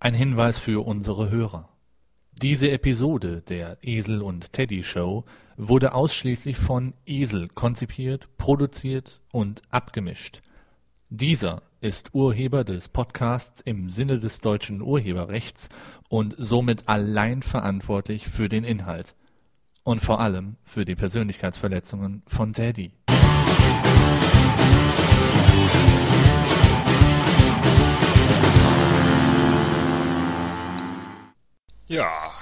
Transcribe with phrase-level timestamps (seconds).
[0.00, 1.68] Ein Hinweis für unsere Hörer.
[2.40, 5.24] Diese Episode der Esel und Teddy Show
[5.56, 10.40] wurde ausschließlich von Esel konzipiert, produziert und abgemischt.
[11.08, 15.68] Dieser ist Urheber des Podcasts im Sinne des deutschen Urheberrechts
[16.08, 19.16] und somit allein verantwortlich für den Inhalt.
[19.82, 22.92] Und vor allem für die Persönlichkeitsverletzungen von Teddy.
[31.88, 32.34] Ja,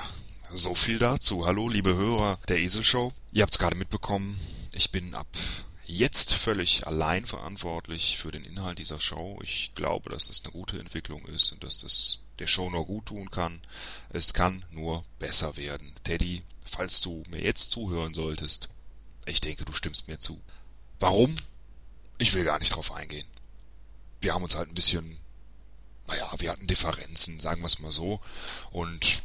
[0.52, 1.46] so viel dazu.
[1.46, 3.12] Hallo, liebe Hörer der Eselshow.
[3.30, 4.41] Ihr habt's gerade mitbekommen,
[4.73, 5.28] ich bin ab
[5.84, 9.38] jetzt völlig allein verantwortlich für den Inhalt dieser Show.
[9.45, 13.06] Ich glaube, dass das eine gute Entwicklung ist und dass das der Show nur gut
[13.06, 13.62] tun kann.
[14.09, 15.92] Es kann nur besser werden.
[16.02, 18.68] Teddy, falls du mir jetzt zuhören solltest,
[19.26, 20.40] ich denke, du stimmst mir zu.
[20.98, 21.37] Warum?
[22.18, 23.28] Ich will gar nicht drauf eingehen.
[24.20, 25.16] Wir haben uns halt ein bisschen
[26.06, 28.20] naja, wir hatten Differenzen, sagen wir es mal so.
[28.70, 29.23] Und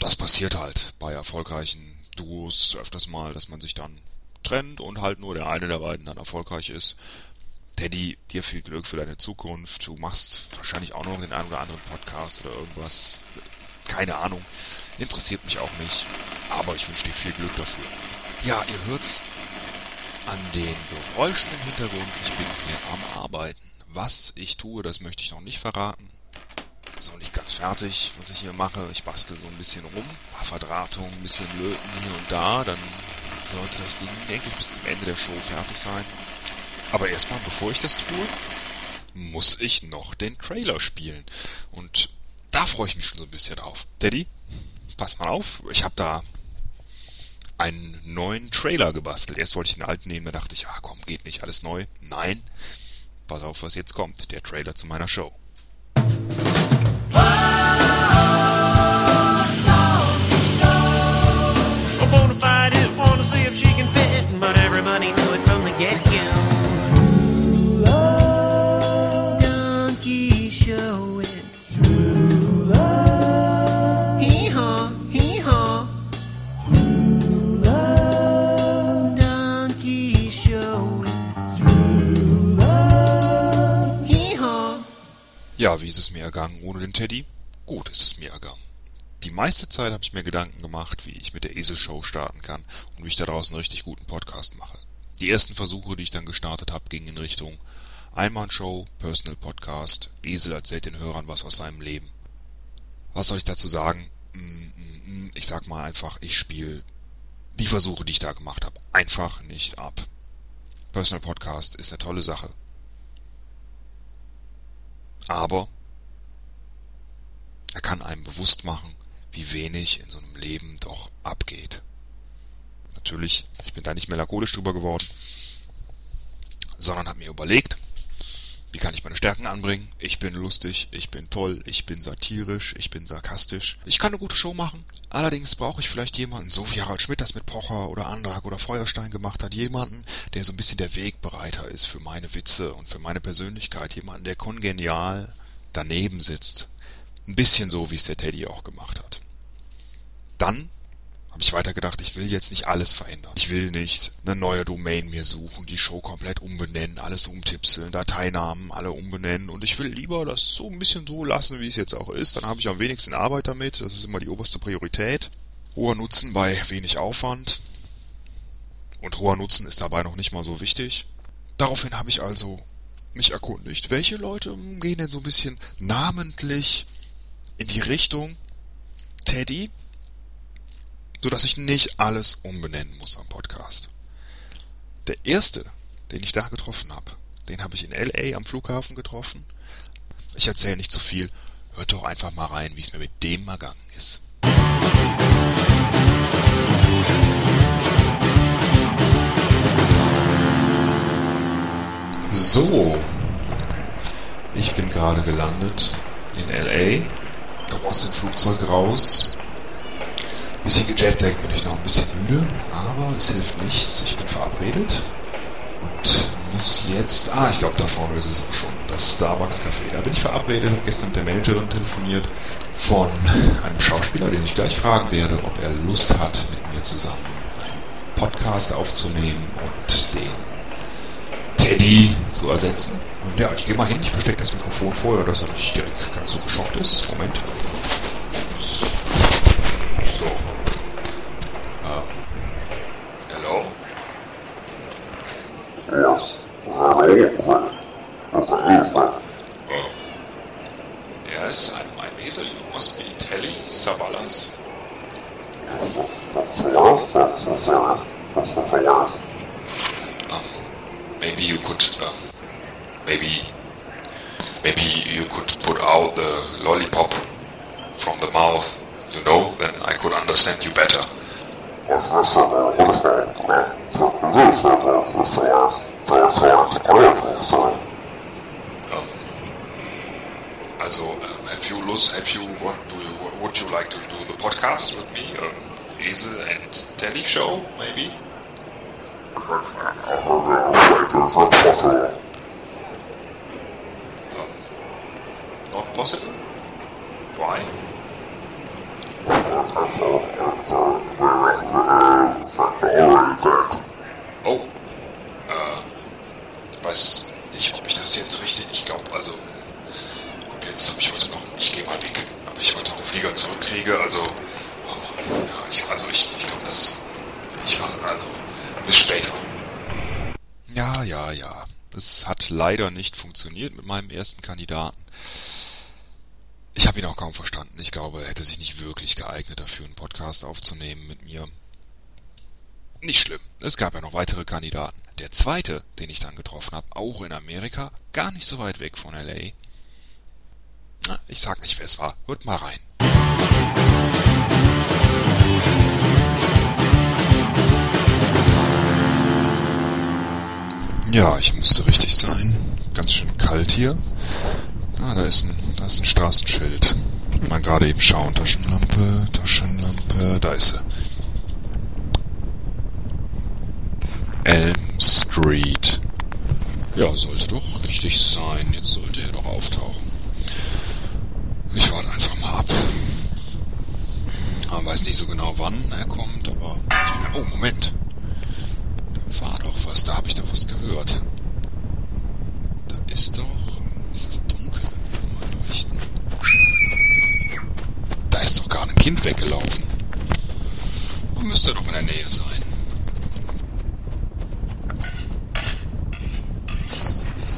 [0.00, 3.98] das passiert halt bei erfolgreichen Duos öfters mal, dass man sich dann
[4.42, 6.96] trennt und halt nur der eine der beiden dann erfolgreich ist.
[7.76, 9.86] Teddy, dir viel Glück für deine Zukunft.
[9.86, 13.14] Du machst wahrscheinlich auch noch den einen oder anderen Podcast oder irgendwas.
[13.88, 14.44] Keine Ahnung.
[14.98, 16.06] Interessiert mich auch nicht.
[16.50, 17.84] Aber ich wünsche dir viel Glück dafür.
[18.44, 19.22] Ja, ihr hört's
[20.26, 20.76] an den
[21.14, 22.08] Geräuschen im Hintergrund.
[22.24, 23.71] Ich bin hier am Arbeiten.
[23.94, 26.08] Was ich tue, das möchte ich noch nicht verraten.
[26.98, 28.88] Ist auch nicht ganz fertig, was ich hier mache.
[28.90, 30.04] Ich bastel so ein bisschen rum.
[30.04, 32.64] Ein paar Verdrahtungen, ein bisschen löten hier und da.
[32.64, 32.78] Dann
[33.52, 36.04] sollte das Ding, denke ich, bis zum Ende der Show fertig sein.
[36.92, 38.26] Aber erstmal, bevor ich das tue,
[39.14, 41.26] muss ich noch den Trailer spielen.
[41.70, 42.08] Und
[42.50, 43.86] da freue ich mich schon so ein bisschen drauf.
[43.98, 44.26] Daddy,
[44.96, 45.62] pass mal auf.
[45.70, 46.22] Ich habe da
[47.58, 49.36] einen neuen Trailer gebastelt.
[49.36, 51.84] Erst wollte ich den alten nehmen, da dachte ich, ah komm, geht nicht, alles neu.
[52.00, 52.42] Nein,
[53.26, 54.30] Pass auf, was jetzt kommt.
[54.32, 55.32] Der Trailer zu meiner Show.
[85.62, 87.24] Ja, wie ist es mir ergangen ohne den Teddy?
[87.66, 88.60] Gut ist es mir ergangen.
[89.22, 92.64] Die meiste Zeit habe ich mir Gedanken gemacht, wie ich mit der Eselshow starten kann
[92.96, 94.76] und wie ich daraus einen richtig guten Podcast mache.
[95.20, 97.58] Die ersten Versuche, die ich dann gestartet habe, gingen in Richtung
[98.12, 102.10] Einmannshow, Personal Podcast, Esel erzählt den Hörern was aus seinem Leben.
[103.14, 104.10] Was soll ich dazu sagen?
[104.32, 106.82] Mm, mm, mm, ich sag mal einfach, ich spiele
[107.60, 110.08] die Versuche, die ich da gemacht habe, einfach nicht ab.
[110.90, 112.50] Personal Podcast ist eine tolle Sache.
[115.28, 115.68] Aber
[117.74, 118.94] er kann einem bewusst machen,
[119.32, 121.82] wie wenig in so einem Leben doch abgeht.
[122.94, 125.06] Natürlich, ich bin da nicht melancholisch drüber geworden,
[126.78, 127.78] sondern habe mir überlegt,
[128.72, 129.86] wie kann ich meine Stärken anbringen?
[129.98, 133.78] Ich bin lustig, ich bin toll, ich bin satirisch, ich bin sarkastisch.
[133.84, 134.84] Ich kann eine gute Show machen.
[135.10, 138.58] Allerdings brauche ich vielleicht jemanden, so wie Harald Schmidt das mit Pocher oder Andrag oder
[138.58, 139.52] Feuerstein gemacht hat.
[139.52, 143.94] Jemanden, der so ein bisschen der Wegbereiter ist für meine Witze und für meine Persönlichkeit.
[143.94, 145.30] Jemanden, der kongenial
[145.74, 146.68] daneben sitzt.
[147.28, 149.20] Ein bisschen so, wie es der Teddy auch gemacht hat.
[150.38, 150.70] Dann
[151.32, 153.32] habe ich weiter gedacht, ich will jetzt nicht alles verändern.
[153.36, 158.70] Ich will nicht eine neue Domain mir suchen, die Show komplett umbenennen, alles umtipseln, Dateinamen
[158.70, 161.94] alle umbenennen und ich will lieber das so ein bisschen so lassen, wie es jetzt
[161.94, 162.36] auch ist.
[162.36, 165.30] Dann habe ich am wenigsten Arbeit damit, das ist immer die oberste Priorität.
[165.74, 167.60] Hoher Nutzen bei wenig Aufwand
[169.00, 171.06] und hoher Nutzen ist dabei noch nicht mal so wichtig.
[171.56, 172.60] Daraufhin habe ich also
[173.14, 176.84] mich erkundigt, welche Leute gehen denn so ein bisschen namentlich
[177.56, 178.36] in die Richtung
[179.24, 179.70] Teddy,
[181.22, 183.88] sodass ich nicht alles umbenennen muss am Podcast.
[185.06, 185.64] Der erste,
[186.10, 187.12] den ich da getroffen habe,
[187.48, 189.44] den habe ich in LA am Flughafen getroffen.
[190.34, 191.30] Ich erzähle nicht zu viel,
[191.74, 194.20] hört doch einfach mal rein, wie es mir mit dem ergangen ist.
[202.32, 202.98] So,
[204.54, 205.96] ich bin gerade gelandet
[206.36, 207.06] in LA,
[207.88, 209.31] aus dem Flugzeug raus,
[210.64, 214.02] bisschen gejetlaggt bin ich noch ein bisschen müde, aber es hilft nichts.
[214.04, 215.02] Ich bin verabredet
[215.80, 217.34] und muss jetzt.
[217.34, 218.70] Ah, ich glaube, da vorne ist es auch schon.
[218.88, 219.92] Das Starbucks Café.
[219.92, 222.24] Da bin ich verabredet, habe gestern mit der Managerin telefoniert
[222.76, 223.08] von
[223.64, 227.16] einem Schauspieler, den ich gleich fragen werde, ob er Lust hat, mit mir zusammen
[227.62, 230.30] einen Podcast aufzunehmen und den
[231.56, 233.00] Teddy zu ersetzen.
[233.24, 236.14] Und ja, ich gehe mal hin, ich verstecke das Mikrofon vorher, dass er nicht direkt
[236.14, 237.08] ganz so geschockt ist.
[237.10, 237.38] Moment.
[251.30, 254.58] Yes, and my You must be telling Savalas.
[260.30, 260.44] Um,
[261.20, 262.16] maybe you could, um,
[263.06, 263.42] maybe,
[264.64, 267.12] maybe you could put out the lollipop
[267.98, 271.02] from the mouth, you know, then I could understand you better.
[278.92, 279.08] Um,
[280.80, 283.10] also, um, have you lust, have you, what do you,
[283.42, 285.36] would you like to do the podcast with me?
[285.38, 285.54] Um,
[285.98, 288.10] Esel and Telly show, maybe?
[294.36, 294.50] Um,
[295.72, 296.32] not possible?
[297.36, 297.64] Why?
[304.44, 304.60] Oh,
[305.48, 311.12] äh, weiß nicht, ob ich das jetzt richtig, ich glaube, also, ob jetzt, ob ich
[311.12, 314.26] heute noch, ich gehe mal weg, ob ich heute noch einen Flieger zurückkriege, also, oh,
[315.20, 317.04] ja, ich, also ich, ich glaube, das,
[317.64, 318.26] ich war, also,
[318.86, 319.32] bis später.
[320.68, 325.02] Ja, ja, ja, das hat leider nicht funktioniert mit meinem ersten Kandidaten.
[326.74, 327.78] Ich habe ihn auch kaum verstanden.
[327.80, 331.46] Ich glaube, er hätte sich nicht wirklich geeignet dafür, einen Podcast aufzunehmen mit mir.
[333.00, 333.40] Nicht schlimm.
[333.60, 335.00] Es gab ja noch weitere Kandidaten.
[335.18, 338.96] Der zweite, den ich dann getroffen habe, auch in Amerika, gar nicht so weit weg
[338.96, 339.50] von LA.
[341.08, 342.16] Na, ich sag nicht, wer es war.
[342.26, 342.78] Hört mal rein.
[351.12, 352.56] Ja, ich müsste richtig sein.
[352.94, 353.98] Ganz schön kalt hier.
[355.02, 356.96] Ah, da ist ein, da ist ein Straßenschild.
[357.50, 358.34] Mal gerade eben schauen.
[358.34, 360.80] Taschenlampe, Taschenlampe, da ist sie.
[364.44, 366.00] Elm Street.
[366.96, 368.72] Ja, sollte doch richtig sein.
[368.72, 370.10] Jetzt sollte er doch auftauchen.
[371.74, 372.66] Ich warte einfach mal ab.
[374.82, 377.40] Man weiß nicht so genau, wann er kommt, aber ich bin...
[377.40, 377.94] Oh, Moment.
[379.14, 380.02] Da war doch was.
[380.02, 381.22] Da habe ich doch was gehört.
[382.88, 383.44] Da ist doch...
[384.12, 384.82] Ist das dunkel?
[384.82, 385.96] Mal leuchten.
[388.28, 389.84] Da ist doch gar ein Kind weggelaufen.
[391.36, 392.42] Man müsste doch in der Nähe sein.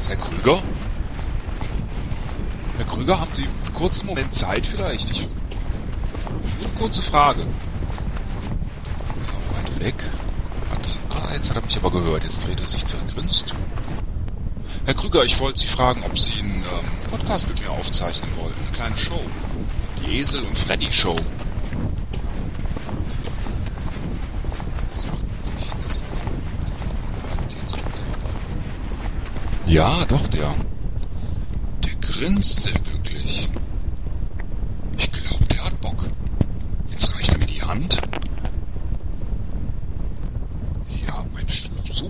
[0.09, 0.63] Herr Krüger?
[2.77, 5.11] Herr Krüger, haben Sie einen kurzen Moment Zeit vielleicht?
[5.11, 5.27] Ich,
[6.75, 7.41] kurze Frage.
[9.53, 9.95] Weit weg.
[10.71, 12.25] Hat, ah, jetzt hat er mich aber gehört.
[12.25, 13.03] Jetzt dreht er sich zurück.
[13.15, 13.55] Grinst.
[14.85, 18.61] Herr Krüger, ich wollte Sie fragen, ob Sie einen ähm, Podcast mit mir aufzeichnen wollten.
[18.61, 19.21] Eine kleine Show.
[20.01, 21.17] Die Esel und Freddy Show.
[29.67, 30.55] Ja, doch, der.
[31.83, 33.51] Der grinst sehr glücklich.
[34.99, 36.05] Ich glaube, der hat Bock.
[36.91, 38.01] Jetzt reicht er mir die Hand.
[41.09, 41.65] Ja, Mensch,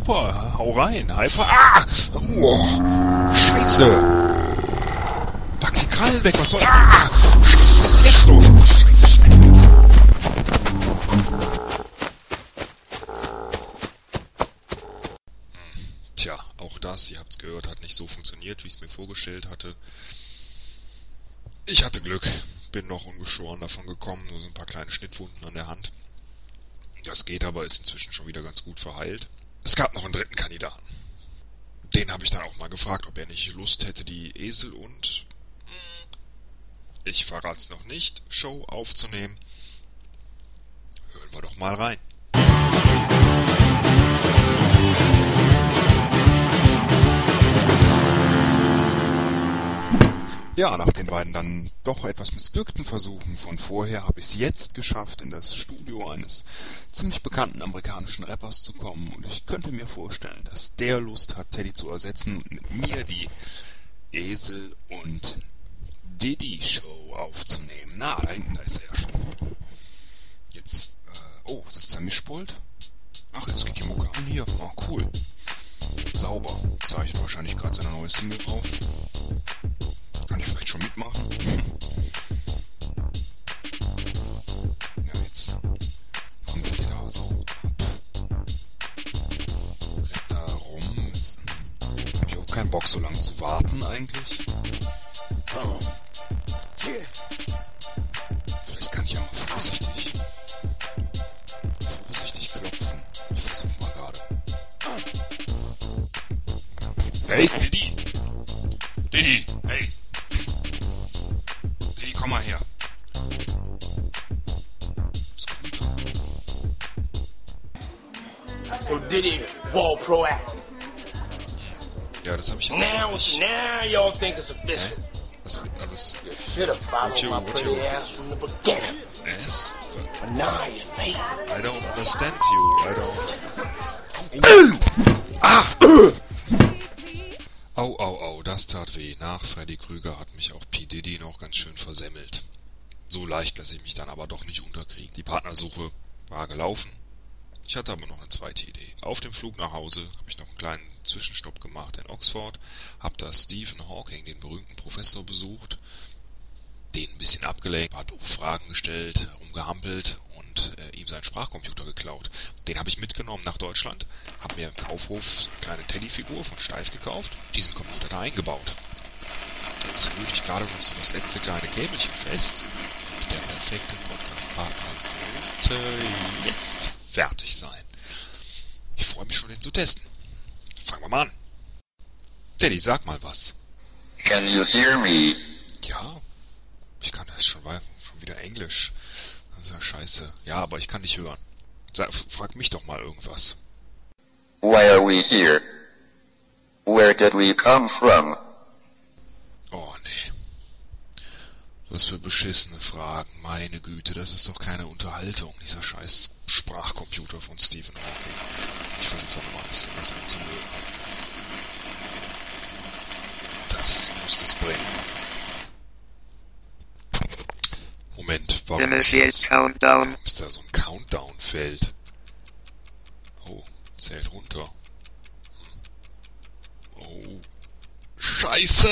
[0.05, 0.59] super.
[0.59, 1.09] Hau rein.
[1.09, 1.39] Five.
[1.41, 1.87] Ah!
[2.39, 3.87] Oh, scheiße.
[5.61, 6.35] Pack die Krallen weg.
[6.39, 6.63] Was soll...
[6.65, 7.11] Ah!
[7.43, 8.45] Scheiße, was ist jetzt los?
[8.45, 9.31] Scheiße, schnell.
[16.17, 19.49] Tja, auch das, ihr habt's gehört, hat nicht so funktioniert, wie ich es mir vorgestellt
[19.49, 19.75] hatte.
[21.67, 22.29] Ich hatte Glück,
[22.73, 25.93] bin noch ungeschoren davon gekommen, nur so ein paar kleine Schnittwunden an der Hand.
[27.05, 29.29] Das geht aber, ist inzwischen schon wieder ganz gut verheilt.
[29.65, 30.87] Es gab noch einen dritten Kandidaten.
[31.95, 35.27] Den habe ich dann auch mal gefragt, ob er nicht Lust hätte, die Esel und
[35.65, 36.09] hm,
[37.05, 39.39] ich verrat's noch nicht, Show aufzunehmen.
[41.13, 41.99] Hören wir doch mal rein.
[50.57, 54.75] Ja, nach den beiden dann doch etwas missglückten Versuchen von vorher habe ich es jetzt
[54.75, 56.45] geschafft, in das Studio eines
[56.93, 61.51] ziemlich bekannten amerikanischen Rappers zu kommen und ich könnte mir vorstellen, dass der Lust hat,
[61.51, 63.29] Teddy zu ersetzen und mit mir die
[64.13, 65.39] Esel und
[66.05, 67.95] Diddy Show aufzunehmen.
[67.97, 69.57] Na, da hinten, da ist er ja schon.
[70.51, 72.61] Jetzt, äh, oh, sitzt der Mischpult?
[73.33, 74.47] Ach, jetzt geht die Mucke an hier.
[74.61, 75.11] Oh, cool.
[76.15, 76.57] Sauber.
[76.85, 78.65] Zeichnet wahrscheinlich gerade seine neue Single auf.
[80.45, 81.29] Vielleicht schon mitmachen?
[85.05, 85.57] Ja, jetzt
[86.49, 87.57] rampelt ihr da so ab.
[89.97, 91.11] Rappt da rum.
[91.13, 91.39] Ist,
[92.21, 94.47] hab ich auch keinen Bock, so lange zu warten eigentlich.
[98.67, 100.13] Vielleicht kann ich ja mal vorsichtig.
[102.07, 103.03] Vorsichtig klopfen.
[103.35, 104.21] Ich versuch mal gerade.
[107.29, 107.49] Hey,
[112.25, 112.59] komm mal her.
[118.89, 120.61] So Diddy Wall Proactive.
[122.25, 123.41] Ja, das habe ich jetzt Now, nicht.
[123.41, 125.03] now y'all think it's official.
[125.45, 129.03] Was, was, You should have followed you- my pretty ass from the beginning.
[129.27, 129.75] es?
[130.21, 131.19] But now you're late.
[131.51, 132.79] I don't understand you.
[132.89, 134.81] I don't.
[135.43, 135.77] Ah!
[137.77, 139.17] Au, au, au, das tat weh.
[139.19, 140.87] Nach Freddy Krüger hat mich auch P.
[140.87, 142.43] Diddy noch ganz schön versemmelt.
[143.07, 145.15] So leicht lasse ich mich dann aber doch nicht unterkriegen.
[145.15, 145.93] Die Partnersuche
[146.29, 146.91] war gelaufen.
[147.67, 148.95] Ich hatte aber noch eine zweite Idee.
[149.01, 152.59] Auf dem Flug nach Hause habe ich noch einen kleinen Zwischenstopp gemacht in Oxford,
[152.99, 155.79] habe da Stephen Hawking, den berühmten Professor, besucht,
[156.97, 162.29] den ein bisschen abgelenkt, paar doofe Fragen gestellt, rumgehampelt und äh, ihm seinen Sprachcomputer geklaut.
[162.67, 164.07] Den habe ich mitgenommen nach Deutschland,
[164.41, 168.75] habe mir im Kaufhof eine kleine Teddyfigur von Steif gekauft, diesen Computer da eingebaut.
[169.95, 172.65] Jetzt lüte ich gerade noch so das letzte kleine Käbelchen fest.
[173.21, 175.81] Und der perfekte Podcast-Partner sollte
[176.45, 177.85] jetzt fertig sein.
[178.97, 180.05] Ich freue mich schon, den zu testen.
[180.85, 181.33] Fangen wir mal an.
[182.59, 183.55] Teddy, sag mal was.
[184.25, 185.37] Can you hear me?
[185.83, 186.21] Ja,
[187.01, 188.91] ich kann das schon, schon wieder Englisch.
[189.51, 190.33] Das ist ja scheiße.
[190.45, 191.39] Ja, aber ich kann dich hören.
[191.93, 193.59] Sag, frag mich doch mal irgendwas.
[194.61, 195.63] Why are we here?
[196.85, 198.37] Where did we come from?
[199.75, 200.33] Oh, nee.
[201.89, 203.29] Was für beschissene Fragen.
[203.43, 208.33] Meine Güte, das ist doch keine Unterhaltung, dieser scheiß Sprachcomputer von Stephen Hawking.
[209.01, 210.69] Ich versuche doch mal ein bisschen was anzumögen.
[213.71, 214.87] Das muss das bringen.
[218.17, 220.11] Moment, warum ist, jetzt, countdown.
[220.11, 221.93] warum ist da so ein Countdown-Feld?
[223.49, 223.65] Oh,
[223.97, 224.73] zählt runter.
[226.95, 227.03] Hm.
[227.03, 227.41] Oh.
[228.17, 228.89] Scheiße!